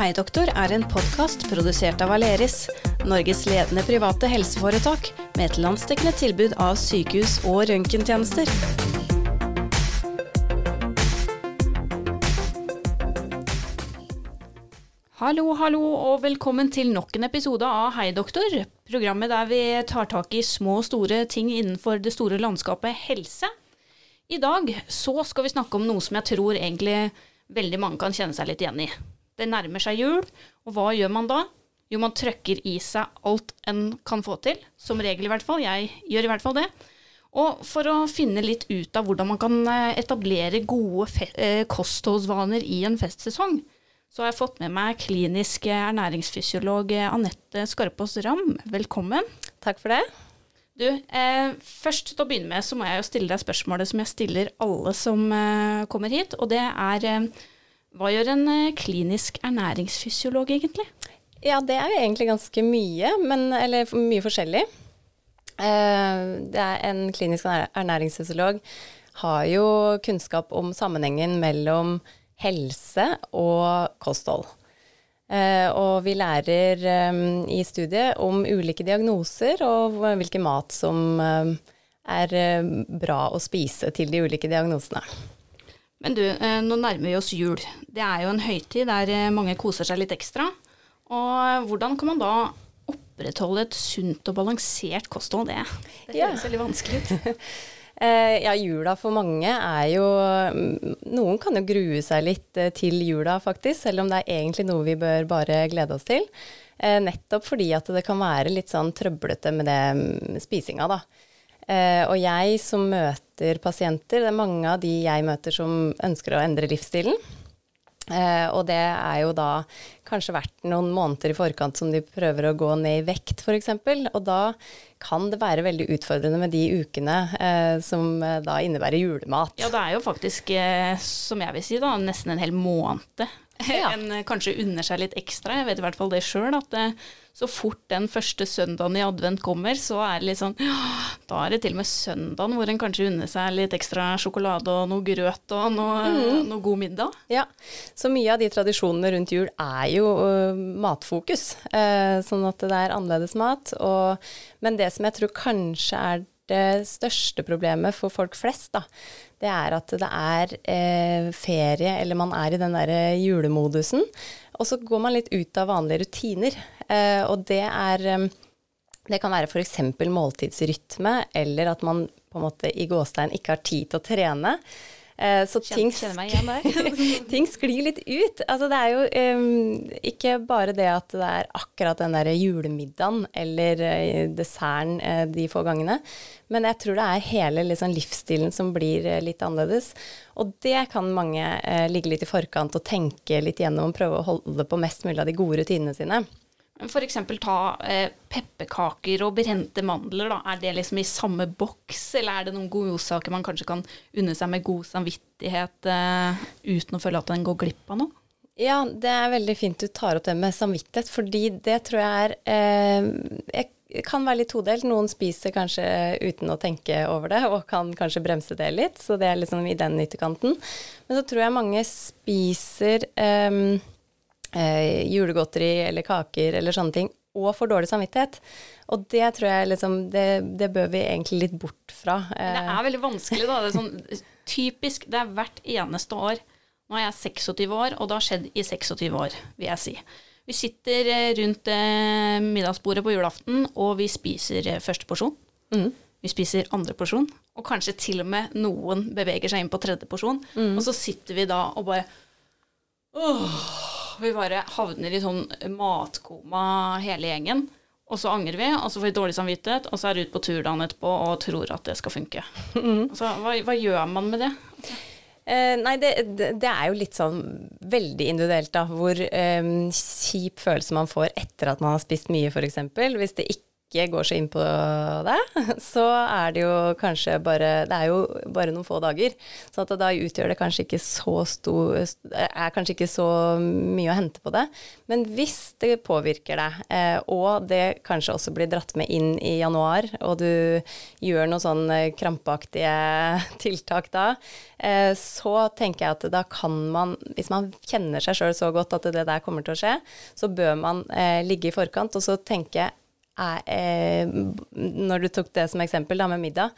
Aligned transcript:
Hei 0.00 0.14
doktor 0.16 0.48
er 0.56 0.72
en 0.72 0.84
podkast 0.88 1.42
produsert 1.50 2.00
av 2.00 2.08
Aleris, 2.14 2.70
Norges 3.04 3.42
ledende 3.44 3.82
private 3.84 4.30
helseforetak 4.32 5.10
med 5.36 5.42
et 5.44 5.58
landsdekkende 5.60 6.14
tilbud 6.16 6.54
av 6.56 6.78
sykehus 6.80 7.34
og 7.44 7.66
røntgentjenester. 7.68 8.48
Hallo, 15.20 15.44
hallo, 15.60 15.84
og 15.84 16.24
velkommen 16.24 16.72
til 16.72 16.94
nok 16.96 17.20
en 17.20 17.28
episode 17.28 17.68
av 17.68 17.92
Hei 17.98 18.08
doktor, 18.16 18.56
programmet 18.88 19.28
der 19.36 19.52
vi 19.52 19.62
tar 19.84 20.08
tak 20.16 20.32
i 20.32 20.40
små 20.40 20.80
og 20.80 20.88
store 20.88 21.26
ting 21.28 21.52
innenfor 21.52 22.00
det 22.00 22.16
store 22.16 22.40
landskapet 22.40 23.04
helse. 23.04 23.52
I 24.32 24.40
dag 24.40 24.72
så 24.88 25.18
skal 25.28 25.44
vi 25.44 25.56
snakke 25.58 25.76
om 25.76 25.84
noe 25.92 26.00
som 26.00 26.22
jeg 26.22 26.32
tror 26.32 26.56
egentlig 26.56 27.10
veldig 27.52 27.84
mange 27.84 28.00
kan 28.00 28.16
kjenne 28.16 28.32
seg 28.32 28.48
litt 28.48 28.64
igjen 28.64 28.86
i. 28.88 28.92
Det 29.40 29.48
nærmer 29.48 29.82
seg 29.82 30.02
jul, 30.02 30.20
og 30.68 30.76
hva 30.76 30.90
gjør 30.92 31.12
man 31.14 31.30
da? 31.30 31.42
Jo, 31.90 31.98
man 32.02 32.14
trøkker 32.14 32.60
i 32.68 32.76
seg 32.82 33.08
alt 33.26 33.54
en 33.70 33.96
kan 34.06 34.22
få 34.22 34.36
til. 34.44 34.60
Som 34.78 35.02
regel, 35.02 35.26
i 35.26 35.32
hvert 35.32 35.44
fall. 35.46 35.62
Jeg 35.64 35.88
gjør 36.12 36.28
i 36.28 36.30
hvert 36.30 36.44
fall 36.44 36.58
det. 36.60 36.68
Og 37.40 37.64
for 37.66 37.86
å 37.90 37.96
finne 38.10 38.42
litt 38.44 38.66
ut 38.70 38.96
av 38.98 39.06
hvordan 39.06 39.32
man 39.32 39.40
kan 39.40 39.58
eh, 39.70 39.98
etablere 40.02 40.62
gode 40.66 41.28
eh, 41.34 41.62
kostholdsvaner 41.70 42.62
i 42.62 42.82
en 42.86 42.98
festsesong, 42.98 43.60
så 44.10 44.24
har 44.24 44.32
jeg 44.32 44.40
fått 44.40 44.58
med 44.62 44.74
meg 44.74 44.98
klinisk 44.98 45.68
ernæringsfysiolog 45.70 46.90
Anette 47.06 47.62
Skarpaas 47.70 48.18
Ramm. 48.26 48.56
Velkommen. 48.70 49.26
Takk 49.62 49.78
for 49.82 49.94
det. 49.94 50.02
Du, 50.80 50.86
eh, 50.88 51.52
først 51.60 52.14
til 52.14 52.22
å 52.22 52.26
begynne 52.26 52.48
med 52.48 52.64
så 52.64 52.78
må 52.78 52.86
jeg 52.88 52.98
jo 52.98 53.06
stille 53.06 53.28
deg 53.28 53.42
spørsmålet 53.42 53.90
som 53.90 54.00
jeg 54.00 54.10
stiller 54.14 54.52
alle 54.64 54.94
som 54.96 55.26
eh, 55.36 55.86
kommer 55.92 56.12
hit, 56.12 56.34
og 56.40 56.48
det 56.50 56.62
er 56.62 57.06
eh, 57.06 57.26
hva 57.98 58.10
gjør 58.12 58.30
en 58.34 58.44
eh, 58.50 58.74
klinisk 58.78 59.40
ernæringsfysiolog 59.46 60.50
egentlig? 60.54 60.86
Ja, 61.42 61.58
det 61.64 61.74
er 61.74 61.90
jo 61.90 61.98
egentlig 61.98 62.28
ganske 62.28 62.62
mye, 62.62 63.16
men, 63.24 63.48
eller 63.56 63.90
mye 63.96 64.22
forskjellig. 64.22 64.62
Eh, 65.60 66.20
en 66.90 67.02
klinisk 67.16 67.48
ernæringsfysiolog 67.48 68.60
har 69.20 69.42
jo 69.50 69.66
kunnskap 70.04 70.54
om 70.56 70.70
sammenhengen 70.76 71.38
mellom 71.42 71.98
helse 72.40 73.08
og 73.36 73.98
kosthold. 74.00 74.46
Eh, 75.30 75.68
og 75.74 76.04
vi 76.06 76.14
lærer 76.18 76.86
i 77.50 77.60
studiet 77.66 78.22
om 78.22 78.44
ulike 78.46 78.86
diagnoser 78.86 79.60
og 79.66 79.98
hvilken 80.18 80.46
mat 80.46 80.72
som 80.74 81.20
er 81.20 82.38
bra 83.02 83.20
å 83.30 83.42
spise 83.42 83.92
til 83.94 84.10
de 84.14 84.24
ulike 84.24 84.50
diagnosene. 84.50 85.04
Men 86.00 86.16
du, 86.16 86.22
eh, 86.24 86.60
nå 86.64 86.78
nærmer 86.80 87.10
vi 87.10 87.18
oss 87.18 87.34
jul. 87.36 87.60
Det 87.84 88.00
er 88.00 88.24
jo 88.24 88.32
en 88.32 88.40
høytid 88.40 88.88
der 88.88 89.10
eh, 89.12 89.32
mange 89.34 89.56
koser 89.60 89.84
seg 89.88 90.00
litt 90.00 90.14
ekstra. 90.16 90.48
Og 91.12 91.34
eh, 91.44 91.66
hvordan 91.68 91.98
kan 92.00 92.14
man 92.14 92.22
da 92.22 92.32
opprettholde 92.90 93.66
et 93.66 93.76
sunt 93.76 94.30
og 94.32 94.38
balansert 94.38 95.10
kosthold? 95.12 95.52
Det, 95.52 95.60
det 96.08 96.22
høres 96.22 96.40
ja. 96.40 96.46
veldig 96.48 96.62
vanskelig 96.62 97.02
ut. 97.04 97.36
ja, 98.46 98.54
jula 98.56 98.94
for 98.96 99.12
mange 99.12 99.50
er 99.52 99.90
jo 99.92 100.06
mm, 100.56 100.96
Noen 101.12 101.36
kan 101.42 101.60
jo 101.60 101.66
grue 101.68 102.00
seg 102.00 102.24
litt 102.24 102.60
til 102.78 102.96
jula, 103.04 103.36
faktisk, 103.44 103.82
selv 103.82 104.06
om 104.06 104.08
det 104.08 104.22
er 104.22 104.38
egentlig 104.40 104.70
noe 104.70 104.86
vi 104.86 104.96
bør 104.96 105.28
bare 105.28 105.66
glede 105.68 105.98
oss 105.98 106.08
til. 106.08 106.24
Nettopp 106.80 107.44
fordi 107.44 107.66
at 107.76 107.90
det 107.92 108.00
kan 108.06 108.16
være 108.16 108.54
litt 108.54 108.72
sånn 108.72 108.94
trøblete 108.96 109.52
med 109.52 109.68
det 109.68 109.82
mm, 109.98 110.40
spisinga, 110.40 110.88
da. 110.88 111.02
Og 112.08 112.16
jeg 112.18 112.56
som 112.64 112.88
møter 112.88 113.29
pasienter, 113.62 114.22
det 114.22 114.30
er 114.30 114.36
mange 114.36 114.66
av 114.70 114.80
de 114.82 114.92
jeg 115.04 115.26
møter 115.26 115.54
som 115.54 115.92
ønsker 116.06 116.36
å 116.36 116.42
endre 116.42 116.68
livsstilen. 116.70 117.16
Eh, 118.10 118.46
og 118.50 118.64
det 118.66 118.78
er 118.80 119.18
jo 119.22 119.34
da 119.36 119.62
kanskje 120.08 120.34
vært 120.34 120.64
noen 120.66 120.88
måneder 120.94 121.30
i 121.30 121.36
forkant 121.36 121.78
som 121.78 121.92
de 121.92 122.00
prøver 122.02 122.48
å 122.48 122.56
gå 122.58 122.70
ned 122.80 123.02
i 123.02 123.06
vekt, 123.06 123.44
f.eks. 123.44 123.70
Og 124.10 124.22
da 124.26 124.40
kan 125.02 125.28
det 125.30 125.38
være 125.40 125.64
veldig 125.66 125.86
utfordrende 125.94 126.40
med 126.40 126.54
de 126.54 126.64
ukene 126.80 127.18
eh, 127.38 127.76
som 127.84 128.18
eh, 128.26 128.40
da 128.46 128.58
innebærer 128.64 128.98
julemat. 128.98 129.54
Ja, 129.62 129.70
det 129.70 129.84
er 129.84 129.94
jo 129.94 130.02
faktisk, 130.04 130.50
eh, 130.56 130.96
som 131.04 131.44
jeg 131.44 131.56
vil 131.56 131.66
si, 131.66 131.78
da, 131.82 131.94
nesten 132.00 132.34
en 132.34 132.42
hel 132.42 132.54
måned 132.56 133.28
ja. 133.68 133.90
en 133.94 134.06
eh, 134.12 134.26
kanskje 134.26 134.56
unner 134.62 134.86
seg 134.86 135.02
litt 135.02 135.16
ekstra. 135.18 135.60
Jeg 135.60 135.68
vet 135.68 135.82
i 135.82 135.84
hvert 135.84 135.98
fall 135.98 136.12
det 136.12 136.22
sjøl, 136.24 136.54
at 136.56 136.68
det, 136.72 136.86
så 137.36 137.46
fort 137.48 137.80
den 137.92 138.08
første 138.10 138.44
søndagen 138.48 138.98
i 138.98 139.04
advent 139.04 139.40
kommer, 139.44 139.78
så 139.78 140.00
er 140.02 140.20
det 140.20 140.28
litt 140.28 140.40
sånn 140.40 140.56
Da 141.30 141.44
er 141.44 141.54
det 141.54 141.60
til 141.62 141.76
og 141.76 141.78
med 141.78 141.88
søndagen 141.88 142.56
hvor 142.58 142.72
en 142.72 142.80
kanskje 142.80 143.06
unner 143.06 143.30
seg 143.30 143.54
litt 143.54 143.76
ekstra 143.76 144.08
sjokolade 144.20 144.72
og 144.74 144.90
noe 144.90 145.04
grøt 145.06 145.54
og 145.56 145.68
noe, 145.76 146.02
mm. 146.10 146.40
noe 146.50 146.64
god 146.64 146.82
middag. 146.82 147.20
Ja, 147.30 147.46
så 147.94 148.10
mye 148.12 148.34
av 148.34 148.42
de 148.42 148.50
tradisjonene 148.52 149.14
rundt 149.14 149.34
jul 149.34 149.46
er 149.54 149.86
jo 149.92 150.10
uh, 150.18 150.58
matfokus. 150.58 151.54
Uh, 151.70 152.18
sånn 152.26 152.44
at 152.50 152.66
det 152.66 152.82
er 152.82 152.96
annerledes 152.96 153.36
mat. 153.38 153.76
Og, 153.78 154.32
men 154.64 154.80
det 154.80 154.90
som 154.94 155.06
jeg 155.06 155.20
tror 155.20 155.34
kanskje 155.36 156.04
er 156.10 156.26
det 156.50 156.88
største 156.90 157.44
problemet 157.46 157.96
for 157.96 158.12
folk 158.12 158.36
flest, 158.38 158.72
da, 158.76 158.84
det 159.40 159.48
er 159.48 159.76
at 159.78 159.94
det 160.02 160.10
er 160.10 160.54
eh, 160.68 161.30
ferie, 161.36 161.96
eller 162.02 162.18
man 162.18 162.34
er 162.36 162.54
i 162.54 162.60
den 162.60 162.76
derre 162.76 163.00
julemodusen. 163.16 164.04
Og 164.60 164.68
så 164.68 164.76
går 164.76 165.00
man 165.00 165.16
litt 165.16 165.30
ut 165.32 165.60
av 165.60 165.70
vanlige 165.70 166.04
rutiner. 166.04 166.56
Eh, 166.86 167.22
og 167.24 167.46
det 167.48 167.64
er 167.64 168.06
eh, 168.14 168.30
Det 169.10 169.18
kan 169.18 169.32
være 169.32 169.48
f.eks. 169.48 169.78
måltidsrytme, 170.06 171.14
eller 171.34 171.72
at 171.72 171.80
man 171.82 172.04
på 172.30 172.38
en 172.38 172.44
måte 172.44 172.70
i 172.70 172.86
gåstein 172.86 173.32
ikke 173.34 173.56
har 173.56 173.62
tid 173.64 173.88
til 173.90 173.98
å 173.98 174.04
trene. 174.06 174.52
Eh, 175.20 175.46
så 175.46 175.60
ting, 175.60 175.92
ting, 177.28 177.46
sklir 177.46 177.84
litt 177.84 177.98
ut. 178.06 178.40
Altså 178.48 178.70
det 178.72 178.78
er 178.78 178.94
jo 178.94 179.36
um, 179.36 179.90
ikke 180.12 180.38
bare 180.48 180.72
det 180.76 180.86
at 180.88 181.12
det 181.12 181.26
er 181.26 181.50
akkurat 181.60 182.00
den 182.00 182.16
der 182.16 182.30
julemiddagen 182.32 183.26
eller 183.36 183.84
uh, 183.84 184.30
desserten 184.32 184.96
uh, 185.04 185.26
de 185.28 185.44
få 185.52 185.60
gangene, 185.66 185.98
men 186.48 186.68
jeg 186.70 186.80
tror 186.80 186.96
det 186.96 187.06
er 187.10 187.26
hele 187.28 187.66
liksom, 187.68 187.92
livsstilen 187.92 188.54
som 188.54 188.72
blir 188.72 189.04
uh, 189.10 189.18
litt 189.20 189.44
annerledes. 189.44 189.92
Og 190.40 190.54
det 190.64 190.86
kan 190.88 191.10
mange 191.12 191.44
ligge 191.92 192.08
litt 192.08 192.22
i 192.24 192.28
forkant 192.28 192.78
og 192.78 192.84
tenke 192.86 193.42
litt 193.44 193.60
gjennom 193.60 193.92
prøve 193.92 194.22
å 194.22 194.24
holde 194.24 194.64
på 194.64 194.78
mest 194.80 195.04
mulig 195.04 195.20
av 195.20 195.28
de 195.28 195.36
gode 195.36 195.60
rutinene 195.60 195.92
sine. 195.92 196.22
F.eks. 196.86 197.18
ta 197.42 197.56
eh, 197.84 198.12
pepperkaker 198.30 199.24
og 199.26 199.34
brente 199.38 199.84
mandler. 199.86 200.30
Da. 200.32 200.40
Er 200.52 200.62
det 200.62 200.76
liksom 200.78 201.00
i 201.02 201.06
samme 201.08 201.48
boks, 201.48 202.04
eller 202.20 202.40
er 202.40 202.48
det 202.48 202.54
noen 202.56 202.70
godsaker 202.72 203.34
man 203.34 203.44
kanskje 203.46 203.68
kan 203.68 203.84
unne 204.16 204.36
seg 204.38 204.52
med 204.52 204.64
god 204.66 204.88
samvittighet 204.88 205.90
eh, 205.90 206.46
uten 206.70 206.96
å 206.98 207.02
føle 207.02 207.20
at 207.20 207.34
en 207.34 207.46
går 207.46 207.60
glipp 207.66 207.92
av 207.92 208.02
noe? 208.04 208.16
Ja, 208.60 208.82
det 208.84 209.08
er 209.08 209.30
veldig 209.32 209.56
fint 209.56 209.80
du 209.80 209.88
tar 209.88 210.18
opp 210.18 210.26
det 210.26 210.36
med 210.36 210.52
samvittighet, 210.52 211.08
fordi 211.08 211.46
det 211.64 211.78
tror 211.88 212.02
jeg 212.02 212.24
er 212.26 212.34
eh, 212.44 213.68
jeg 213.90 214.04
kan 214.06 214.22
være 214.26 214.42
litt 214.42 214.52
todelt. 214.52 214.84
Noen 214.86 215.08
spiser 215.10 215.52
kanskje 215.54 215.84
uten 216.22 216.52
å 216.52 216.58
tenke 216.60 217.02
over 217.10 217.32
det, 217.32 217.40
og 217.50 217.66
kan 217.70 217.90
kanskje 217.98 218.22
bremse 218.22 218.56
det 218.58 218.68
litt. 218.74 219.00
Så 219.02 219.18
det 219.20 219.26
er 219.26 219.40
liksom 219.40 219.66
i 219.66 219.76
den 219.78 219.98
ytterkanten. 220.02 220.54
Men 221.08 221.18
så 221.18 221.24
tror 221.26 221.42
jeg 221.42 221.56
mange 221.56 221.82
spiser 221.88 223.08
um, 223.50 223.80
eh, 224.52 225.06
julegodteri 225.10 225.72
eller 225.88 226.06
kaker 226.06 226.58
eller 226.60 226.76
sånne 226.76 226.96
ting, 226.96 227.10
og 227.38 227.52
får 227.54 227.70
dårlig 227.70 227.90
samvittighet. 227.90 228.40
Og 228.90 229.04
det 229.12 229.26
tror 229.36 229.46
jeg 229.46 229.68
liksom 229.70 229.92
Det, 230.10 230.24
det 230.58 230.66
bør 230.74 230.88
vi 230.90 231.04
egentlig 231.04 231.44
litt 231.44 231.58
bort 231.62 231.94
fra. 231.94 232.24
Eh. 232.34 232.56
Det 232.56 232.72
er 232.74 232.86
veldig 232.88 233.02
vanskelig, 233.04 233.46
da. 233.46 233.60
Det 233.62 233.70
er 233.70 233.76
sånn 233.76 234.24
typisk 234.50 235.06
Det 235.06 235.20
er 235.20 235.36
hvert 235.36 235.62
eneste 235.62 236.18
år. 236.18 236.42
Nå 236.90 236.98
er 236.98 237.06
jeg 237.06 237.38
26 237.38 237.70
år, 237.70 237.94
og 238.00 238.10
det 238.10 238.16
har 238.18 238.26
skjedd 238.26 238.50
i 238.50 238.66
26 238.66 239.14
år, 239.14 239.36
vil 239.60 239.68
jeg 239.68 239.82
si. 239.84 239.92
Vi 240.50 240.56
sitter 240.58 241.06
eh, 241.06 241.28
rundt 241.38 241.68
eh, 241.70 242.40
middagsbordet 242.42 243.04
på 243.06 243.12
julaften, 243.14 243.68
og 243.78 243.92
vi 244.00 244.08
spiser 244.10 244.66
eh, 244.66 244.80
første 244.82 245.06
porsjon. 245.06 245.36
Mm. 245.70 245.92
Vi 246.20 246.32
spiser 246.32 246.66
andre 246.74 246.96
porsjon, 246.98 247.28
og 247.54 247.64
kanskje 247.68 247.94
til 247.94 248.24
og 248.24 248.26
med 248.32 248.56
noen 248.58 249.06
beveger 249.14 249.52
seg 249.52 249.62
inn 249.62 249.70
på 249.70 249.78
tredje 249.80 250.08
porsjon. 250.10 250.42
Mm. 250.56 250.74
Og 250.74 250.82
så 250.82 250.96
sitter 250.96 251.38
vi 251.38 251.46
da 251.48 251.68
og 251.78 251.86
bare 251.92 252.08
Åh, 253.10 253.54
vi 254.24 254.32
bare 254.36 254.64
havner 254.76 255.14
i 255.14 255.20
sånn 255.22 255.44
matkoma 255.74 256.64
hele 257.04 257.30
gjengen. 257.32 257.68
Og 258.10 258.18
så 258.18 258.32
angrer 258.32 258.58
vi, 258.58 258.66
og 258.74 258.88
så 258.90 258.98
får 258.98 259.06
vi 259.06 259.14
dårlig 259.14 259.36
samvittighet, 259.36 259.86
og 259.86 260.00
så 260.00 260.10
er 260.10 260.18
vi 260.18 260.24
ute 260.26 260.34
på 260.34 260.42
tur 260.42 260.64
dagen 260.66 260.82
etterpå 260.82 261.10
og 261.28 261.36
tror 261.44 261.70
at 261.70 261.86
det 261.86 261.94
skal 262.00 262.14
funke. 262.16 262.42
Mm. 262.74 263.04
Altså, 263.06 263.30
hva, 263.44 263.54
hva, 263.68 263.76
gjør 263.78 264.10
man 264.10 264.30
med 264.32 264.42
det? 264.42 264.50
Eh, 265.46 265.76
nei, 265.78 265.94
det, 266.02 266.10
det, 266.34 266.66
er 266.66 266.90
jo 266.90 266.98
litt 266.98 267.14
sånn 267.14 267.38
veldig 267.92 268.26
individuelt, 268.32 268.72
da. 268.74 268.82
Hvor 268.90 269.14
eh, 269.14 269.70
kjip 269.94 270.58
følelse 270.62 270.98
man 270.98 271.10
får 271.10 271.30
etter 271.38 271.70
at 271.70 271.84
man 271.84 271.94
har 271.94 272.02
spist 272.02 272.32
mye, 272.34 272.50
f.eks. 272.50 272.80
Hvis 272.98 273.38
det 273.38 273.46
ikke 273.46 273.69
ikke 273.90 274.06
går 274.12 274.26
så 274.26 274.36
inn 274.38 274.46
på 274.50 274.62
det, 275.26 275.36
så 275.92 276.04
er 276.22 276.54
det 276.54 276.62
jo 276.62 276.74
kanskje 277.00 277.38
bare 277.42 277.70
Det 277.90 277.96
er 277.96 278.10
jo 278.10 278.20
bare 278.54 278.74
noen 278.74 278.86
få 278.86 279.00
dager. 279.02 279.34
Så 279.70 279.82
at 279.82 279.92
da 279.98 280.12
utgjør 280.14 280.52
det 280.52 280.58
kanskje 280.60 280.84
ikke 280.86 281.00
så 281.02 281.42
stor 281.48 281.98
Er 281.98 282.72
kanskje 282.74 282.94
ikke 282.94 283.10
så 283.10 283.26
mye 283.60 284.10
å 284.12 284.16
hente 284.16 284.42
på 284.42 284.52
det. 284.54 284.66
Men 285.10 285.24
hvis 285.34 285.74
det 285.82 286.00
påvirker 286.06 286.60
deg, 286.60 286.78
eh, 286.92 287.18
og 287.30 287.66
det 287.70 288.00
kanskje 288.06 288.36
også 288.36 288.54
blir 288.54 288.70
dratt 288.70 288.94
med 288.98 289.10
inn 289.10 289.34
i 289.42 289.58
januar, 289.58 290.06
og 290.20 290.38
du 290.40 290.80
gjør 291.24 291.50
noen 291.50 291.62
sånne 291.62 291.98
krampaktige 292.18 292.94
tiltak 293.62 294.10
da, 294.14 294.28
eh, 294.78 295.12
så 295.18 295.68
tenker 295.76 296.06
jeg 296.06 296.18
at 296.18 296.28
da 296.32 296.44
kan 296.50 296.78
man, 296.94 297.16
hvis 297.36 297.50
man 297.52 297.72
kjenner 297.86 298.22
seg 298.22 298.38
sjøl 298.38 298.56
så 298.56 298.70
godt 298.74 298.94
at 298.96 299.10
det 299.10 299.26
der 299.26 299.44
kommer 299.44 299.66
til 299.66 299.74
å 299.74 299.80
skje, 299.82 299.98
så 300.38 300.50
bør 300.52 300.78
man 300.78 301.04
eh, 301.10 301.42
ligge 301.46 301.70
i 301.70 301.74
forkant 301.74 302.16
og 302.16 302.24
så 302.24 302.38
tenke 302.38 302.90
er, 303.40 303.62
eh, 303.66 304.34
når 304.76 305.24
du 305.24 305.28
tok 305.32 305.52
det 305.56 305.68
som 305.72 305.82
eksempel 305.82 306.20
da 306.20 306.28
med 306.30 306.42
middag, 306.42 306.76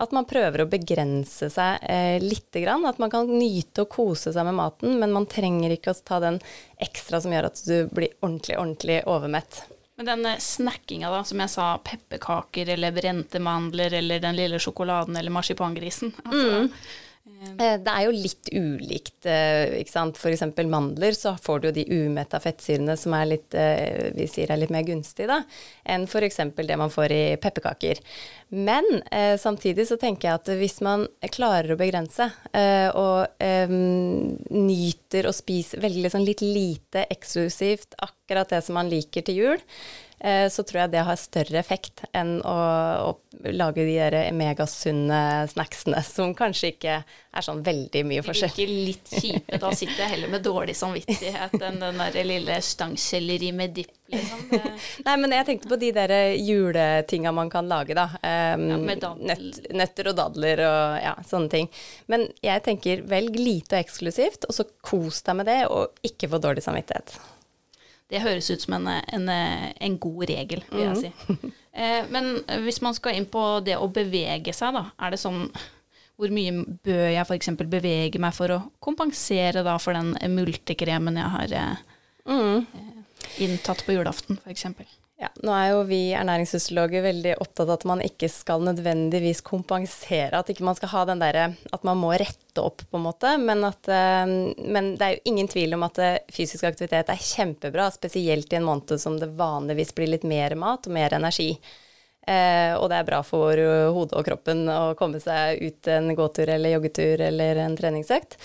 at 0.00 0.14
man 0.16 0.24
prøver 0.24 0.62
å 0.62 0.68
begrense 0.70 1.50
seg 1.52 1.82
eh, 1.84 2.16
lite 2.22 2.62
grann. 2.62 2.86
At 2.88 3.00
man 3.02 3.12
kan 3.12 3.28
nyte 3.28 3.84
og 3.84 3.92
kose 3.92 4.32
seg 4.32 4.46
med 4.48 4.56
maten, 4.56 4.96
men 5.02 5.12
man 5.12 5.28
trenger 5.28 5.74
ikke 5.74 5.92
å 5.92 6.00
ta 6.00 6.20
den 6.22 6.40
ekstra 6.80 7.20
som 7.20 7.34
gjør 7.34 7.50
at 7.50 7.60
du 7.66 7.76
blir 7.92 8.14
ordentlig, 8.22 8.56
ordentlig 8.56 9.02
overmett. 9.10 9.62
Men 10.00 10.08
den 10.08 10.26
eh, 10.30 10.40
snackinga, 10.40 11.10
da, 11.12 11.20
som 11.28 11.44
jeg 11.44 11.52
sa, 11.52 11.68
pepperkaker 11.84 12.72
eller 12.72 12.96
brente 12.96 13.42
mandler 13.44 13.98
eller 14.00 14.22
den 14.24 14.38
lille 14.38 14.60
sjokoladen 14.62 15.18
eller 15.20 15.34
marsipangrisen. 15.36 16.14
Altså, 16.24 16.46
mm. 16.48 16.70
Eh, 17.40 17.76
det 17.80 17.92
er 17.92 18.04
jo 18.04 18.12
litt 18.12 18.50
ulikt. 18.52 19.24
Eh, 19.24 19.78
ikke 19.80 19.92
sant? 19.94 20.18
F.eks. 20.20 20.42
mandler, 20.68 21.16
så 21.16 21.32
får 21.40 21.60
du 21.60 21.68
jo 21.70 21.76
de 21.78 21.84
umetta 21.88 22.40
fettsyrene 22.42 22.96
som 23.00 23.16
er 23.16 23.30
litt, 23.30 23.56
eh, 23.56 24.10
vi 24.16 24.26
sier 24.28 24.52
er 24.52 24.60
litt 24.60 24.72
mer 24.74 24.84
gunstig 24.84 25.28
da, 25.30 25.40
enn 25.88 26.04
f.eks. 26.04 26.42
det 26.58 26.78
man 26.80 26.92
får 26.92 27.14
i 27.16 27.22
pepperkaker. 27.40 28.02
Men 28.52 28.84
eh, 29.10 29.38
samtidig 29.40 29.88
så 29.88 29.96
tenker 30.00 30.28
jeg 30.28 30.40
at 30.42 30.52
hvis 30.60 30.80
man 30.84 31.06
klarer 31.32 31.72
å 31.72 31.80
begrense 31.80 32.28
eh, 32.52 32.90
og 32.92 33.40
eh, 33.40 33.70
nyter 33.70 35.30
å 35.30 35.34
spise 35.34 35.80
veldig 35.80 36.12
sånn 36.12 36.28
litt 36.28 36.44
lite 36.44 37.06
eksklusivt 37.08 37.96
akkurat 38.04 38.52
det 38.52 38.64
som 38.66 38.76
man 38.76 38.90
liker 38.92 39.24
til 39.24 39.44
jul, 39.44 39.66
så 40.52 40.64
tror 40.68 40.82
jeg 40.82 40.92
det 40.92 41.04
har 41.08 41.16
større 41.16 41.60
effekt 41.62 42.02
enn 42.12 42.34
å, 42.44 42.56
å 43.08 43.12
lage 43.54 43.84
de 43.86 43.94
der 43.94 44.16
megasunne 44.36 45.46
snacksene 45.48 46.02
som 46.14 46.34
kanskje 46.36 46.74
ikke 46.74 46.96
er 47.30 47.46
sånn 47.46 47.62
veldig 47.64 48.02
mye 48.08 48.24
forskjell. 48.26 48.52
De 48.56 48.66
virker 48.66 48.84
litt 48.90 49.12
kjipe. 49.14 49.60
Da 49.62 49.70
sitter 49.76 50.02
jeg 50.02 50.12
heller 50.16 50.32
med 50.32 50.44
dårlig 50.44 50.74
samvittighet 50.78 51.54
enn 51.56 51.80
den 51.82 52.02
der 52.02 52.18
lille 52.26 52.58
stangselleri 52.64 53.52
med 53.56 53.74
dipp, 53.78 53.94
liksom. 54.10 54.44
Nei, 55.06 55.16
men 55.22 55.36
jeg 55.36 55.48
tenkte 55.48 55.70
på 55.70 55.78
de 55.80 55.92
der 55.96 56.14
juletinga 56.36 57.32
man 57.36 57.52
kan 57.52 57.70
lage, 57.70 57.96
da. 57.96 58.08
Um, 58.20 58.88
ja, 58.90 59.14
nøtt, 59.30 59.60
nøtter 59.72 60.12
og 60.12 60.18
dadler 60.18 60.64
og 60.66 61.00
ja, 61.04 61.16
sånne 61.26 61.54
ting. 61.54 61.70
Men 62.10 62.28
jeg 62.44 62.66
tenker 62.66 63.06
velg 63.10 63.38
lite 63.38 63.78
og 63.78 63.84
eksklusivt, 63.84 64.48
og 64.50 64.58
så 64.58 64.66
kos 64.84 65.22
deg 65.26 65.40
med 65.40 65.50
det, 65.50 65.60
og 65.70 66.02
ikke 66.06 66.32
få 66.32 66.42
dårlig 66.42 66.66
samvittighet. 66.66 67.14
Det 68.10 68.22
høres 68.24 68.50
ut 68.50 68.64
som 68.64 68.74
en, 68.78 68.88
en, 68.90 69.28
en 69.30 69.98
god 70.02 70.24
regel, 70.30 70.64
vil 70.70 70.86
jeg 70.88 70.96
mm. 70.96 71.02
si. 71.02 71.50
Eh, 71.70 72.08
men 72.10 72.40
hvis 72.64 72.80
man 72.82 72.96
skal 72.96 73.14
inn 73.14 73.28
på 73.30 73.40
det 73.62 73.76
å 73.78 73.86
bevege 73.94 74.50
seg, 74.50 74.74
da, 74.74 74.88
er 74.98 75.14
det 75.14 75.20
sånn 75.22 75.44
hvor 76.20 76.32
mye 76.34 76.64
bør 76.84 77.06
jeg 77.14 77.22
f.eks. 77.22 77.52
bevege 77.62 78.20
meg 78.20 78.34
for 78.36 78.52
å 78.52 78.58
kompensere 78.82 79.62
da 79.64 79.78
for 79.80 79.96
den 79.96 80.10
multekremen 80.34 81.16
jeg 81.16 81.32
har 81.36 81.54
eh, 81.60 81.84
mm. 82.28 82.66
inntatt 83.46 83.86
på 83.86 83.94
julaften, 83.96 84.40
f.eks.? 84.42 84.66
Ja, 85.20 85.28
nå 85.44 85.52
er 85.52 85.66
jo 85.74 85.80
vi 85.84 86.14
ernæringsfysiologer 86.16 87.02
veldig 87.04 87.34
opptatt 87.44 87.66
av 87.66 87.74
at 87.74 87.82
man 87.90 88.00
ikke 88.00 88.28
skal 88.32 88.62
nødvendigvis 88.64 89.42
kompensere, 89.44 90.38
at 90.38 90.48
ikke 90.48 90.64
man 90.64 90.78
skal 90.78 90.94
ha 90.94 91.02
den 91.10 91.20
derre 91.20 91.50
at 91.76 91.84
man 91.84 92.00
må 92.00 92.14
rette 92.14 92.64
opp, 92.64 92.86
på 92.88 92.96
en 92.96 93.04
måte. 93.04 93.34
Men, 93.42 93.60
at, 93.68 93.84
eh, 93.92 94.32
men 94.64 94.94
det 94.96 95.04
er 95.04 95.18
jo 95.18 95.34
ingen 95.34 95.50
tvil 95.52 95.76
om 95.76 95.84
at 95.84 96.00
eh, 96.00 96.16
fysisk 96.32 96.64
aktivitet 96.70 97.12
er 97.12 97.20
kjempebra, 97.20 97.90
spesielt 97.92 98.48
i 98.48 98.60
en 98.62 98.64
måned 98.70 98.96
som 99.02 99.20
det 99.20 99.28
vanligvis 99.36 99.92
blir 99.98 100.08
litt 100.14 100.24
mer 100.24 100.56
mat 100.56 100.88
og 100.88 100.96
mer 100.96 101.12
energi. 101.20 101.50
Eh, 102.24 102.72
og 102.80 102.88
det 102.88 103.02
er 103.02 103.12
bra 103.12 103.20
for 103.26 103.60
hodet 103.92 104.16
og 104.16 104.24
kroppen 104.24 104.64
å 104.72 104.94
komme 104.96 105.20
seg 105.20 105.60
ut 105.60 105.92
en 105.92 106.14
gåtur 106.16 106.48
eller 106.48 106.78
joggetur 106.78 107.28
eller 107.28 107.60
en 107.60 107.76
treningsøkt. 107.76 108.40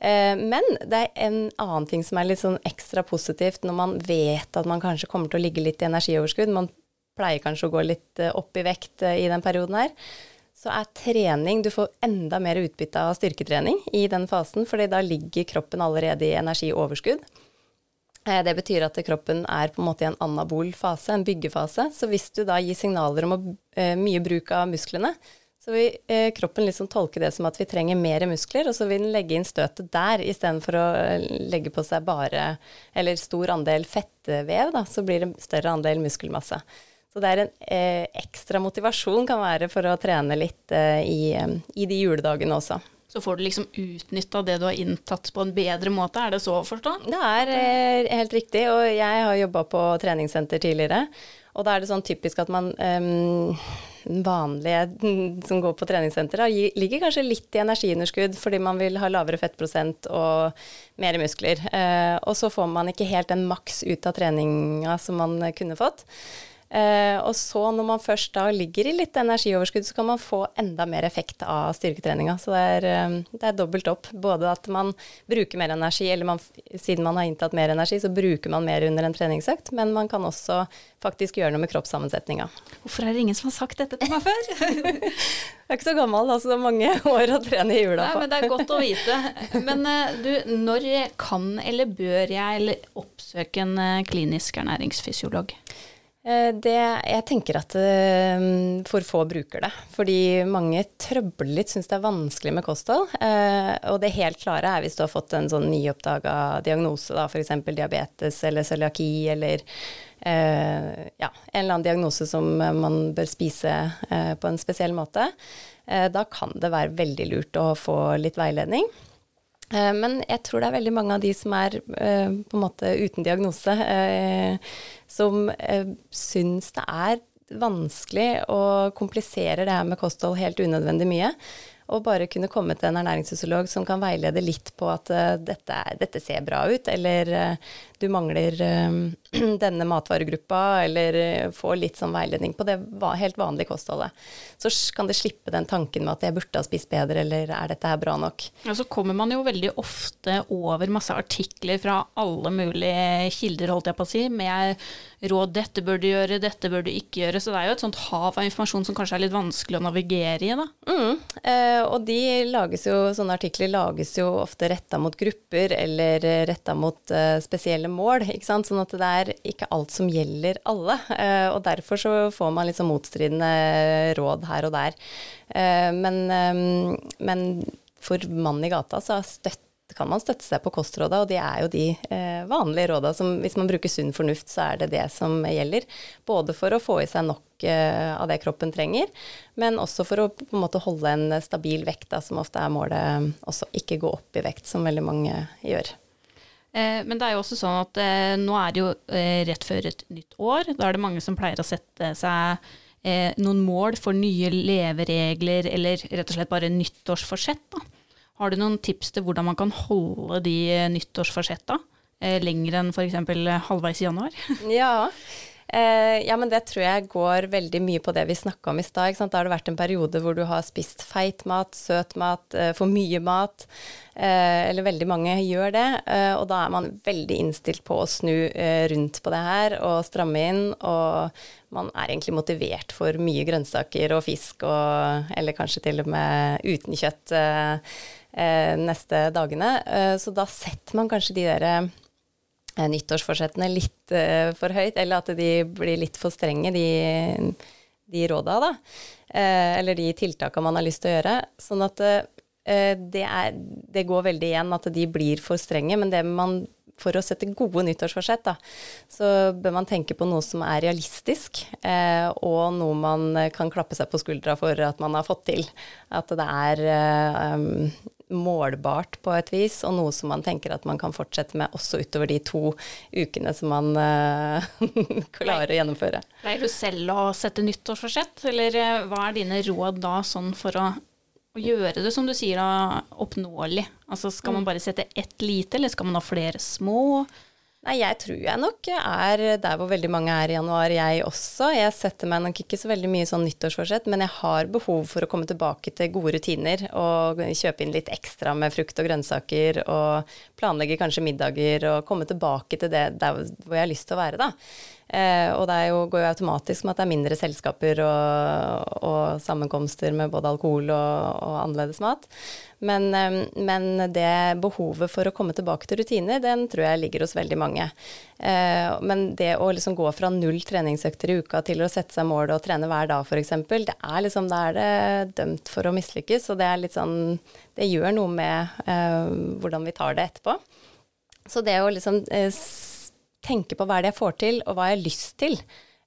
Eh, 0.00 0.32
men 0.36 0.64
det 0.80 0.96
er 0.96 1.10
en 1.26 1.38
annen 1.60 1.86
ting 1.88 2.02
som 2.06 2.18
er 2.18 2.30
litt 2.30 2.40
sånn 2.40 2.58
ekstra 2.68 3.04
positivt 3.04 3.66
når 3.68 3.76
man 3.76 3.96
vet 4.00 4.56
at 4.56 4.68
man 4.68 4.80
kanskje 4.80 5.10
kommer 5.12 5.28
til 5.28 5.42
å 5.42 5.44
ligge 5.44 5.64
litt 5.64 5.84
i 5.84 5.88
energioverskudd. 5.90 6.52
Man 6.56 6.70
pleier 7.18 7.42
kanskje 7.44 7.68
å 7.68 7.74
gå 7.74 7.84
litt 7.84 8.22
eh, 8.22 8.32
opp 8.32 8.56
i 8.56 8.64
vekt 8.64 9.04
eh, 9.04 9.20
i 9.26 9.28
den 9.32 9.44
perioden 9.44 9.76
her. 9.82 9.92
Så 10.56 10.72
er 10.72 10.88
trening 10.96 11.62
Du 11.64 11.70
får 11.72 11.92
enda 12.04 12.40
mer 12.40 12.58
utbytte 12.60 13.00
av 13.00 13.14
styrketrening 13.16 13.78
i 13.96 14.06
den 14.12 14.26
fasen, 14.28 14.66
fordi 14.68 14.88
da 14.92 15.00
ligger 15.04 15.46
kroppen 15.48 15.84
allerede 15.84 16.26
i 16.26 16.34
energioverskudd. 16.36 17.22
Det 18.20 18.52
betyr 18.52 18.84
at 18.84 18.98
kroppen 19.06 19.46
er 19.48 19.70
på 19.72 19.80
en 19.80 19.86
måte 19.86 20.04
i 20.04 20.10
en 20.10 20.18
anabol 20.20 20.74
fase, 20.76 21.14
en 21.14 21.24
byggefase. 21.24 21.86
Så 21.96 22.10
hvis 22.10 22.28
du 22.36 22.42
da 22.44 22.58
gir 22.60 22.76
signaler 22.76 23.24
om 23.24 23.32
mye 23.96 24.20
bruk 24.20 24.52
av 24.52 24.68
musklene, 24.68 25.14
så 25.60 25.72
vil 25.74 25.96
eh, 26.08 26.30
kroppen 26.32 26.64
liksom 26.64 26.88
tolke 26.88 27.20
det 27.20 27.30
som 27.36 27.44
at 27.48 27.58
vi 27.60 27.66
trenger 27.68 27.98
mer 28.00 28.24
muskler, 28.30 28.70
og 28.70 28.76
så 28.76 28.86
vil 28.88 29.04
den 29.04 29.12
legge 29.12 29.36
inn 29.36 29.44
støtet 29.44 29.90
der 29.92 30.22
istedenfor 30.24 30.78
å 30.80 30.84
eh, 30.96 31.26
legge 31.52 31.72
på 31.74 31.84
seg 31.84 32.06
bare 32.06 32.54
eller 32.96 33.18
stor 33.20 33.52
andel 33.58 33.84
fettvev, 33.88 34.72
da, 34.72 34.86
så 34.88 35.04
blir 35.04 35.26
det 35.26 35.34
større 35.44 35.74
andel 35.76 36.00
muskelmasse. 36.00 36.62
Så 37.12 37.20
det 37.20 37.32
er 37.32 37.42
en 37.42 37.52
eh, 37.66 38.06
ekstra 38.22 38.60
motivasjon 38.62 39.26
kan 39.28 39.42
være 39.42 39.68
for 39.68 39.84
å 39.90 39.98
trene 40.00 40.38
litt 40.38 40.72
eh, 40.72 41.02
i, 41.04 41.20
eh, 41.36 41.58
i, 41.74 41.88
de 41.90 41.98
juledagene 41.98 42.56
også. 42.56 42.78
Så 43.10 43.20
får 43.20 43.36
du 43.36 43.42
liksom 43.42 43.66
utnytta 43.74 44.44
det 44.46 44.60
du 44.62 44.68
har 44.68 44.78
inntatt 44.78 45.32
på 45.34 45.42
en 45.42 45.52
bedre 45.52 45.90
måte, 45.90 46.22
er 46.22 46.36
det 46.36 46.40
så 46.44 46.60
å 46.60 46.64
forstå? 46.64 46.94
Det 47.10 47.20
er 47.26 47.52
eh, 47.56 48.10
helt 48.14 48.32
riktig, 48.38 48.64
og 48.70 48.84
jeg 48.86 49.24
har 49.26 49.36
jobba 49.42 49.66
på 49.74 49.84
treningssenter 50.00 50.62
tidligere. 50.62 51.04
Og 51.58 51.66
da 51.66 51.74
er 51.74 51.82
det 51.82 51.90
sånn 51.90 52.06
typisk 52.06 52.38
at 52.38 52.52
man 52.54 52.70
um, 52.78 53.56
vanlige 54.04 54.82
som 55.48 55.60
går 55.60 55.72
på 55.78 55.88
treningssenter, 55.88 56.44
ligger 56.76 57.04
kanskje 57.04 57.26
litt 57.26 57.56
i 57.56 57.62
energiunderskudd 57.64 58.38
fordi 58.38 58.60
man 58.62 58.80
vil 58.80 58.98
ha 59.00 59.10
lavere 59.12 59.40
fettprosent 59.40 60.10
og 60.10 60.56
mer 61.00 61.18
muskler. 61.20 61.62
Eh, 61.72 62.16
og 62.24 62.36
så 62.38 62.52
får 62.52 62.70
man 62.70 62.92
ikke 62.92 63.08
helt 63.10 63.32
den 63.32 63.46
maks 63.50 63.82
ut 63.86 64.06
av 64.06 64.16
treninga 64.16 64.98
som 65.02 65.20
man 65.20 65.40
kunne 65.56 65.78
fått. 65.78 66.06
Eh, 66.70 67.18
og 67.26 67.34
så 67.34 67.64
når 67.74 67.86
man 67.86 68.02
først 68.02 68.30
da 68.36 68.44
ligger 68.54 68.86
i 68.86 68.92
litt 68.94 69.16
energioverskudd, 69.18 69.82
så 69.88 69.94
kan 69.96 70.06
man 70.06 70.20
få 70.22 70.44
enda 70.60 70.84
mer 70.86 71.02
effekt 71.08 71.42
av 71.42 71.72
styrketreninga. 71.74 72.36
Så 72.38 72.54
det 72.54 72.60
er, 72.76 72.86
eh, 72.86 73.16
det 73.32 73.48
er 73.48 73.56
dobbelt 73.58 73.90
opp. 73.90 74.06
Både 74.12 74.46
at 74.52 74.68
man 74.70 74.92
bruker 75.26 75.58
mer 75.58 75.74
energi, 75.74 76.06
eller 76.12 76.28
man, 76.28 76.38
siden 76.78 77.02
man 77.02 77.18
har 77.18 77.26
inntatt 77.26 77.56
mer 77.58 77.74
energi, 77.74 77.98
så 77.98 78.12
bruker 78.14 78.54
man 78.54 78.64
mer 78.64 78.86
under 78.86 79.02
en 79.02 79.16
treningsøkt. 79.16 79.72
Men 79.72 79.92
man 79.92 80.08
kan 80.08 80.22
også 80.22 80.62
faktisk 81.02 81.40
gjøre 81.40 81.50
noe 81.56 81.64
med 81.64 81.72
kroppssammensetninga. 81.74 82.46
Hvorfor 82.84 83.02
er 83.02 83.18
det 83.18 83.26
ingen 83.26 83.34
som 83.34 83.50
har 83.50 83.58
sagt 83.58 83.82
dette 83.82 83.98
til 83.98 84.14
meg 84.14 84.22
før? 84.22 84.40
jeg 84.54 85.74
er 85.74 85.74
ikke 85.74 85.90
så 85.90 85.98
gammel, 85.98 86.30
altså 86.30 86.52
det 86.52 86.58
er 86.60 86.64
mange 86.70 86.94
år 87.16 87.34
å 87.34 87.42
trene 87.42 87.74
i 87.74 87.82
jula 87.82 88.12
på. 88.12 88.22
Nei, 88.22 88.22
men 88.22 88.30
det 88.30 88.38
er 88.38 88.52
godt 88.54 88.74
å 88.76 88.82
vite. 88.84 89.20
Men 89.66 89.86
eh, 89.90 90.18
du, 90.22 90.32
når 90.54 90.90
kan 91.18 91.56
eller 91.58 91.90
bør 91.90 92.30
jeg 92.30 92.82
oppsøke 92.94 93.66
en 93.66 94.04
klinisk 94.06 94.62
ernæringsfysiolog? 94.62 95.56
Eh, 96.20 96.50
det, 96.52 96.76
jeg 97.08 97.24
tenker 97.24 97.56
at 97.56 97.74
uh, 97.80 98.42
for 98.88 99.04
få 99.06 99.22
bruker 99.28 99.64
det. 99.64 99.70
Fordi 99.94 100.18
mange 100.48 100.82
trøbler 101.00 101.54
litt, 101.56 101.72
syns 101.72 101.88
det 101.88 101.96
er 101.96 102.04
vanskelig 102.04 102.52
med 102.58 102.66
kosthold. 102.66 103.08
Uh, 103.16 103.72
og 103.92 104.02
det 104.02 104.12
helt 104.18 104.40
klare 104.42 104.74
er 104.76 104.84
hvis 104.84 104.98
du 104.98 105.04
har 105.06 105.12
fått 105.12 105.32
en 105.38 105.48
sånn 105.52 105.70
nyoppdaga 105.72 106.34
diagnose, 106.66 107.16
da, 107.16 107.24
f.eks. 107.24 107.54
diabetes 107.70 108.42
eller 108.44 108.68
cøliaki 108.68 109.10
eller 109.32 109.66
ja, 110.20 111.30
en 111.32 111.62
eller 111.62 111.72
annen 111.72 111.84
diagnose 111.86 112.26
som 112.28 112.44
man 112.60 113.14
bør 113.16 113.24
spise 113.24 113.72
på 114.36 114.48
en 114.50 114.58
spesiell 114.60 114.92
måte. 114.92 115.30
da 115.88 116.24
kan 116.28 116.52
det 116.60 116.68
være 116.74 116.92
veldig 116.98 117.26
lurt 117.30 117.56
å 117.56 117.70
få 117.72 117.94
litt 118.20 118.36
veiledning. 118.36 118.84
Men 119.70 120.16
jeg 120.26 120.42
tror 120.42 120.62
det 120.62 120.66
er 120.66 120.74
veldig 120.80 120.92
mange 120.96 121.14
av 121.14 121.22
de 121.22 121.30
som 121.36 121.52
er 121.54 121.76
på 121.86 122.56
en 122.56 122.62
måte 122.62 122.90
uten 122.98 123.22
diagnose, 123.22 123.76
som 125.06 125.44
eh, 125.54 125.92
syns 126.10 126.72
det 126.74 126.86
er 126.90 127.20
vanskelig 127.60 128.28
og 128.50 128.94
kompliserer 128.98 129.66
det 129.66 129.74
her 129.74 129.86
med 129.86 129.98
kosthold 130.00 130.38
helt 130.38 130.60
unødvendig 130.62 131.08
mye. 131.10 131.30
Og 131.90 132.04
bare 132.06 132.28
kunne 132.30 132.50
komme 132.50 132.76
til 132.78 132.90
en 132.90 133.00
ernæringsfysiolog 133.00 133.68
som 133.70 133.86
kan 133.88 134.02
veilede 134.02 134.42
litt 134.44 134.72
på 134.78 134.88
at 134.92 135.10
uh, 135.12 135.34
dette, 135.42 135.78
dette, 136.00 136.22
ser 136.22 136.44
bra 136.46 136.62
ut, 136.70 136.88
eller 136.92 137.32
uh, 137.34 137.72
du 138.00 138.06
mangler 138.12 138.54
uh, 138.62 138.98
denne 139.64 139.86
matvaregruppa, 139.88 140.62
eller 140.84 141.20
får 141.56 141.80
litt 141.80 142.00
sånn 142.00 142.14
veiledning 142.14 142.54
på 142.56 142.66
det 142.68 142.78
helt 143.20 143.38
vanlige 143.40 143.70
kostholdet. 143.72 144.14
Så 144.60 144.72
kan 144.94 145.10
det 145.10 145.18
slippe 145.18 145.52
den 145.54 145.68
tanken 145.68 146.06
med 146.06 146.16
at 146.16 146.26
jeg 146.28 146.36
burde 146.36 146.60
ha 146.62 146.66
spist 146.66 146.90
bedre, 146.92 147.24
eller 147.24 147.50
er 147.54 147.72
dette 147.72 147.90
her 147.90 148.00
bra 148.00 148.16
nok. 148.20 148.46
Ja, 148.66 148.74
så 148.76 148.86
kommer 148.90 149.16
man 149.16 149.32
jo 149.34 149.44
veldig 149.46 149.74
ofte 149.80 150.40
over 150.50 150.90
masse 150.92 151.14
artikler 151.14 151.80
fra 151.82 152.02
alle 152.20 152.52
mulige 152.54 153.30
kilder, 153.34 153.74
holdt 153.74 153.90
jeg 153.90 153.98
på 153.98 154.06
å 154.06 154.10
si, 154.10 154.26
med 154.30 154.80
råd 155.30 155.52
'dette 155.52 155.84
bør 155.84 156.00
du 156.00 156.08
gjøre, 156.08 156.40
dette 156.40 156.70
bør 156.72 156.84
du 156.86 156.90
ikke 156.92 157.24
gjøre'. 157.24 157.42
Så 157.42 157.52
det 157.52 157.60
er 157.60 157.68
jo 157.68 157.76
et 157.76 157.84
sånt 157.84 158.00
hav 158.08 158.32
av 158.32 158.46
informasjon 158.46 158.86
som 158.88 158.96
kanskje 158.96 159.18
er 159.18 159.24
litt 159.26 159.34
vanskelig 159.34 159.80
å 159.80 159.84
navigere 159.84 160.46
i, 160.46 160.54
da. 160.56 160.66
Mm, 160.88 161.20
eh, 161.42 161.79
og 161.86 162.04
de 162.08 162.18
lages 162.50 162.86
jo, 162.88 162.96
sånne 163.16 163.36
artikler 163.38 163.70
lages 163.72 164.12
jo 164.18 164.26
ofte 164.42 164.68
retta 164.70 164.98
mot 165.00 165.14
grupper 165.16 165.74
eller 165.76 166.24
retta 166.48 166.74
mot 166.78 167.14
eh, 167.14 167.38
spesielle 167.44 167.90
mål, 167.92 168.26
ikke 168.34 168.48
sant. 168.48 168.68
Sånn 168.70 168.82
at 168.82 168.94
det 168.94 169.10
er 169.20 169.32
ikke 169.52 169.70
alt 169.74 169.94
som 169.94 170.10
gjelder 170.10 170.60
alle. 170.70 170.98
Eh, 171.16 171.48
og 171.52 171.62
derfor 171.66 172.00
så 172.00 172.14
får 172.34 172.54
man 172.56 172.70
liksom 172.70 172.90
motstridende 172.92 173.50
råd 174.18 174.46
her 174.50 174.68
og 174.68 174.76
der. 174.76 175.00
Eh, 175.48 175.90
men, 175.96 176.22
eh, 176.34 177.10
men 177.30 177.44
for 178.00 178.22
mannen 178.30 178.68
i 178.68 178.72
gata 178.72 179.00
så 179.04 179.18
har 179.18 179.28
støtt 179.28 179.64
kan 179.96 180.08
man 180.10 180.22
støtte 180.22 180.46
seg 180.46 180.62
på 180.64 180.72
kostråda, 180.74 181.22
og 181.22 181.30
det 181.30 181.38
er 181.42 181.62
jo 181.64 181.70
de 181.72 181.84
eh, 182.12 182.42
vanlige 182.50 182.90
råda 182.92 183.12
som 183.16 183.38
hvis 183.42 183.56
man 183.58 183.70
bruker 183.70 183.92
sunn 183.92 184.12
fornuft, 184.16 184.48
så 184.52 184.70
er 184.70 184.82
det 184.82 184.90
det 184.94 185.06
som 185.14 185.40
gjelder. 185.46 185.86
Både 186.28 186.56
for 186.56 186.74
å 186.74 186.82
få 186.82 187.00
i 187.02 187.08
seg 187.10 187.26
nok 187.28 187.64
eh, 187.68 188.12
av 188.16 188.28
det 188.30 188.40
kroppen 188.44 188.74
trenger, 188.74 189.10
men 189.60 189.80
også 189.82 190.06
for 190.08 190.24
å 190.24 190.28
på 190.34 190.50
en 190.52 190.64
måte 190.64 190.82
holde 190.84 191.14
en 191.14 191.40
stabil 191.44 191.86
vekt, 191.88 192.10
da, 192.12 192.22
som 192.24 192.42
ofte 192.42 192.62
er 192.62 192.72
målet, 192.72 193.32
også 193.48 193.70
ikke 193.80 194.00
gå 194.02 194.14
opp 194.20 194.38
i 194.38 194.44
vekt, 194.46 194.68
som 194.70 194.86
veldig 194.86 195.04
mange 195.06 195.34
gjør. 195.66 195.94
Eh, 196.72 197.00
men 197.06 197.18
det 197.18 197.26
er 197.26 197.34
jo 197.34 197.42
også 197.42 197.58
sånn 197.58 197.80
at 197.80 197.98
eh, 197.98 198.36
nå 198.38 198.54
er 198.58 198.74
det 198.74 198.82
jo 198.82 198.92
eh, 199.10 199.40
rett 199.48 199.66
før 199.66 199.90
et 199.90 200.04
nytt 200.12 200.38
år. 200.38 200.70
Da 200.76 200.86
er 200.86 200.96
det 200.96 201.02
mange 201.02 201.22
som 201.24 201.38
pleier 201.38 201.58
å 201.58 201.66
sette 201.66 202.12
seg 202.18 202.70
eh, 203.02 203.32
noen 203.40 203.62
mål 203.66 203.98
for 204.00 204.16
nye 204.16 204.52
leveregler, 204.54 205.68
eller 205.70 206.04
rett 206.10 206.30
og 206.30 206.36
slett 206.36 206.52
bare 206.52 206.70
nyttårsforsett. 206.72 207.64
da. 207.74 207.82
Har 208.40 208.50
du 208.52 208.56
noen 208.56 208.78
tips 208.80 209.12
til 209.12 209.26
hvordan 209.26 209.50
man 209.50 209.58
kan 209.58 209.72
holde 209.84 210.40
de 210.46 210.56
nyttårsforsetta 210.94 211.76
eh, 212.24 212.40
lenger 212.40 212.80
enn 212.80 212.90
f.eks. 212.94 213.18
halvveis 213.68 214.00
i 214.00 214.06
januar? 214.08 214.36
ja. 214.80 215.10
Eh, 215.70 216.26
ja, 216.26 216.34
men 216.40 216.50
det 216.50 216.64
tror 216.66 216.82
jeg 216.82 217.08
går 217.12 217.46
veldig 217.52 217.80
mye 217.84 218.00
på 218.02 218.14
det 218.16 218.24
vi 218.26 218.34
snakka 218.34 218.72
om 218.72 218.80
i 218.82 218.84
stad. 218.86 219.14
Da 219.20 219.38
har 219.38 219.46
det 219.46 219.52
vært 219.52 219.70
en 219.70 219.78
periode 219.78 220.22
hvor 220.24 220.34
du 220.34 220.42
har 220.48 220.64
spist 220.66 221.04
feit 221.06 221.44
mat, 221.46 221.76
søt 221.76 222.16
mat, 222.18 222.42
eh, 222.56 222.72
for 222.74 222.90
mye 222.90 223.20
mat. 223.22 223.68
Eh, 224.16 224.70
eller 224.72 224.88
veldig 224.88 225.06
mange 225.12 225.36
gjør 225.44 225.76
det. 225.76 225.86
Eh, 226.10 226.32
og 226.34 226.48
da 226.50 226.64
er 226.64 226.74
man 226.74 226.90
veldig 227.06 227.40
innstilt 227.44 227.84
på 227.86 228.00
å 228.02 228.08
snu 228.10 228.34
eh, 228.50 228.88
rundt 228.90 229.22
på 229.22 229.34
det 229.36 229.42
her 229.46 229.78
og 229.84 230.00
stramme 230.08 230.46
inn. 230.50 230.62
Og 230.80 231.44
man 231.76 231.92
er 231.94 232.08
egentlig 232.08 232.34
motivert 232.40 232.96
for 232.96 233.20
mye 233.22 233.44
grønnsaker 233.46 234.16
og 234.16 234.24
fisk, 234.26 234.64
og, 234.66 235.30
eller 235.36 235.54
kanskje 235.54 235.84
til 235.86 236.02
og 236.02 236.10
med 236.10 236.66
uten 236.66 236.98
kjøtt. 236.98 237.36
Eh, 238.32 238.76
neste 238.78 239.28
dagene. 239.34 239.82
Eh, 239.86 240.16
så 240.22 240.30
da 240.30 240.46
setter 240.46 240.98
man 240.98 241.08
kanskje 241.10 241.34
de 241.34 241.46
der 241.48 241.66
eh, 241.66 242.86
nyttårsforsettene 242.90 243.66
litt 243.72 244.14
for 244.58 244.74
høyt, 244.74 244.96
eller 244.98 245.20
at 245.20 245.30
de 245.38 245.50
blir 245.66 245.98
litt 246.00 246.16
for 246.18 246.34
strenge, 246.34 246.72
de, 246.74 247.52
de 248.10 248.22
råda, 248.30 248.56
da. 248.62 248.70
Eller 249.38 249.94
de 249.94 250.08
tiltakene 250.18 250.64
man 250.66 250.78
har 250.78 250.82
lyst 250.82 251.02
til 251.04 251.12
å 251.12 251.16
gjøre. 251.16 251.34
Sånn 251.62 251.84
at 251.86 252.00
det, 252.00 253.22
er, 253.22 253.54
det 253.54 254.02
går 254.08 254.24
veldig 254.26 254.48
igjen 254.48 254.74
at 254.74 254.88
de 254.96 255.04
blir 255.12 255.42
for 255.44 255.60
strenge, 255.62 255.98
men 256.00 256.10
man 256.34 256.56
for 257.00 257.16
å 257.16 257.22
sette 257.22 257.48
gode 257.56 257.84
nyttårsforsett, 257.86 258.42
da, 258.48 258.56
så 259.12 259.28
bør 259.56 259.76
man 259.78 259.88
tenke 259.88 260.16
på 260.18 260.26
noe 260.28 260.42
som 260.44 260.64
er 260.66 260.82
realistisk, 260.88 261.62
eh, 261.80 262.26
og 262.42 262.74
noe 262.78 262.96
man 262.98 263.28
kan 263.54 263.70
klappe 263.72 263.98
seg 263.98 264.10
på 264.10 264.20
skuldra 264.22 264.56
for 264.58 264.78
at 264.88 265.02
man 265.02 265.14
har 265.18 265.26
fått 265.26 265.46
til. 265.52 265.68
At 266.10 266.32
det 266.34 266.48
er 266.48 266.84
eh, 266.96 268.10
målbart 268.30 269.18
på 269.24 269.32
et 269.34 269.52
vis, 269.52 269.80
og 269.86 269.94
noe 269.96 270.14
som 270.14 270.30
man 270.32 270.44
tenker 270.46 270.72
at 270.74 270.86
man 270.88 270.98
kan 271.00 271.14
fortsette 271.14 271.58
med 271.58 271.74
også 271.76 272.00
utover 272.02 272.30
de 272.30 272.38
to 272.46 272.72
ukene 273.12 273.52
som 273.56 273.72
man 273.74 273.92
uh, 273.98 274.66
klarer 275.38 275.72
å 275.72 275.78
gjennomføre. 275.80 276.22
Pleier 276.42 276.62
du 276.62 276.70
selv 276.70 277.12
å 277.14 277.28
sette 277.36 277.64
nyttårsforsett, 277.66 278.46
eller 278.50 278.78
uh, 278.78 279.06
hva 279.10 279.28
er 279.28 279.38
dine 279.40 279.60
råd 279.66 280.00
da 280.02 280.20
sånn 280.26 280.52
for 280.58 280.78
å, 280.78 280.88
å 281.56 281.62
gjøre 281.62 281.98
det, 282.00 282.14
som 282.14 282.28
du 282.28 282.34
sier, 282.36 282.60
da, 282.60 283.02
oppnåelig? 283.22 283.86
Altså 284.10 284.32
skal 284.34 284.56
man 284.56 284.64
mm. 284.64 284.70
bare 284.72 284.82
sette 284.82 285.08
ett 285.14 285.38
lite, 285.44 285.78
eller 285.78 285.92
skal 285.92 286.10
man 286.10 286.20
ha 286.20 286.24
flere 286.24 286.62
små? 286.62 287.24
Nei, 287.80 287.94
jeg 287.96 288.16
tror 288.20 288.40
jeg 288.44 288.60
nok 288.60 288.88
er 288.92 289.42
der 289.56 289.78
hvor 289.80 289.88
veldig 289.88 290.08
mange 290.12 290.34
er 290.36 290.52
i 290.52 290.56
januar, 290.58 290.92
jeg 290.92 291.22
også. 291.24 291.70
Jeg 291.72 291.94
setter 291.96 292.28
meg 292.28 292.42
nok 292.44 292.60
ikke 292.60 292.76
så 292.76 292.90
veldig 292.90 293.08
mye 293.08 293.28
sånn 293.28 293.46
nyttårsforsett, 293.48 294.04
men 294.12 294.20
jeg 294.20 294.34
har 294.34 294.68
behov 294.74 295.08
for 295.08 295.24
å 295.24 295.28
komme 295.32 295.48
tilbake 295.48 295.94
til 295.96 296.12
gode 296.12 296.34
rutiner 296.36 296.84
og 296.92 297.40
kjøpe 297.40 297.86
inn 297.86 297.94
litt 297.94 298.12
ekstra 298.12 298.52
med 298.52 298.76
frukt 298.76 299.00
og 299.00 299.08
grønnsaker 299.08 299.80
og 299.86 300.36
planlegge 300.60 301.00
kanskje 301.00 301.24
middager 301.24 301.88
og 301.94 302.04
komme 302.10 302.28
tilbake 302.28 302.76
til 302.82 302.92
det 302.92 303.06
der 303.16 303.40
hvor 303.64 303.78
jeg 303.78 303.86
har 303.86 303.92
lyst 303.94 304.10
til 304.10 304.18
å 304.18 304.22
være, 304.26 304.42
da. 304.44 304.52
Eh, 305.10 305.50
og 305.56 305.66
det 305.66 305.78
jo, 305.88 306.04
går 306.10 306.22
jo 306.22 306.30
automatisk 306.30 306.84
med 306.84 306.92
at 306.92 307.00
det 307.00 307.04
er 307.04 307.10
mindre 307.10 307.36
selskaper 307.38 308.00
og, 308.04 308.98
og 309.02 309.40
sammenkomster 309.42 310.14
med 310.14 310.30
både 310.30 310.52
alkohol 310.52 310.92
og, 310.94 311.38
og 311.42 311.56
annerledes 311.64 311.98
mat. 312.04 312.28
Men, 312.78 313.08
eh, 313.14 313.38
men, 313.58 313.88
det 314.14 314.60
behovet 314.62 315.10
for 315.10 315.26
å 315.26 315.32
komme 315.34 315.54
tilbake 315.56 315.88
til 315.90 315.98
rutiner, 316.00 316.38
den 316.40 316.68
tror 316.70 316.86
jeg 316.86 317.00
ligger 317.02 317.24
hos 317.26 317.34
veldig 317.36 317.58
mange. 317.58 317.88
Eh, 318.38 318.92
men 319.02 319.32
det 319.36 319.56
å 319.58 319.70
liksom 319.74 319.96
gå 319.98 320.06
fra 320.14 320.30
null 320.32 320.60
treningsøkter 320.66 321.34
i 321.34 321.40
uka 321.42 321.64
til 321.66 321.82
å 321.82 321.90
sette 321.90 322.14
seg 322.14 322.28
mål 322.30 322.54
og 322.54 322.62
trene 322.64 322.88
hver 322.90 323.10
dag 323.10 323.26
f.eks., 323.26 323.52
det 323.90 323.96
er 323.96 324.22
liksom, 324.24 324.46
da 324.52 324.60
er 324.68 324.78
det 324.78 325.34
dømt 325.40 325.72
for 325.72 325.90
å 325.90 325.94
mislykkes. 325.96 326.52
Og 326.52 326.60
det 326.60 326.68
er 326.68 326.80
litt 326.84 326.94
sånn 326.96 327.18
Det 327.76 327.88
gjør 327.88 328.14
noe 328.14 328.30
med 328.30 328.86
eh, 328.86 329.34
hvordan 329.60 329.84
vi 329.88 329.96
tar 329.96 330.14
det 330.14 330.30
etterpå. 330.30 330.56
Så 331.50 331.64
det 331.66 331.80
å 331.82 331.90
liksom 331.90 332.22
tenke 333.44 333.76
på 333.78 333.86
hva 333.88 333.98
er 333.98 334.06
det 334.06 334.12
jeg 334.12 334.20
får 334.20 334.36
til, 334.42 334.60
og 334.66 334.76
hva 334.76 334.90
jeg 334.90 334.98
har 334.98 335.06
lyst 335.06 335.38
til. 335.40 335.56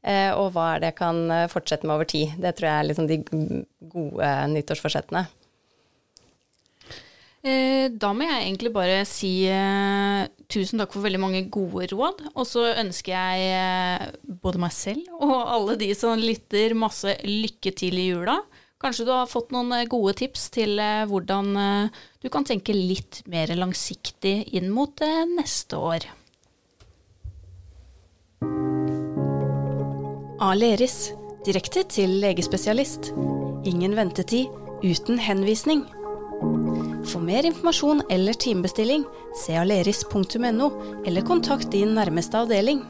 Eh, 0.03 0.31
og 0.35 0.51
hva 0.51 0.73
er 0.73 0.81
det 0.83 0.91
jeg 0.91 0.99
kan 0.99 1.21
eh, 1.31 1.49
fortsette 1.51 1.87
med 1.87 1.95
over 1.95 2.09
tid. 2.09 2.35
Det 2.41 2.51
tror 2.57 2.69
jeg 2.69 2.75
er 2.75 2.89
liksom 2.89 3.07
de 3.07 3.19
gode 3.93 4.31
nyttårsforsettene. 4.51 5.23
Eh, 7.43 7.85
da 7.91 8.09
må 8.15 8.27
jeg 8.27 8.41
egentlig 8.41 8.71
bare 8.75 9.03
si 9.07 9.31
tusen 10.51 10.79
takk 10.79 10.91
for 10.93 11.03
veldig 11.07 11.21
mange 11.23 11.45
gode 11.51 11.87
råd. 11.93 12.25
Og 12.33 12.47
så 12.47 12.67
ønsker 12.83 13.15
jeg 13.15 14.11
både 14.43 14.63
meg 14.63 14.75
selv 14.75 15.23
og 15.23 15.37
alle 15.39 15.77
de 15.79 15.93
som 15.97 16.19
lytter, 16.19 16.75
masse 16.75 17.15
lykke 17.23 17.71
til 17.79 17.99
i 17.99 18.09
jula. 18.11 18.41
Kanskje 18.83 19.05
du 19.07 19.13
har 19.15 19.31
fått 19.31 19.53
noen 19.55 19.71
gode 19.87 20.11
tips 20.19 20.49
til 20.51 20.75
hvordan 21.07 21.53
du 22.19 22.27
kan 22.27 22.43
tenke 22.43 22.75
litt 22.75 23.21
mer 23.31 23.53
langsiktig 23.55 24.41
inn 24.59 24.67
mot 24.75 24.99
neste 25.31 25.79
år. 25.79 26.09
Aleris 30.43 31.13
direkte 31.45 31.85
til 31.87 32.17
legespesialist. 32.19 33.13
Ingen 33.63 33.93
ventetid 33.95 34.51
uten 34.83 35.21
henvisning. 35.23 35.85
For 37.07 37.23
mer 37.23 37.47
informasjon 37.47 38.01
eller 38.11 38.35
timebestilling, 38.35 39.05
se 39.39 39.55
aleris.no, 39.55 40.67
eller 41.07 41.23
kontakt 41.23 41.71
din 41.71 41.95
nærmeste 41.95 42.41
avdeling. 42.41 42.83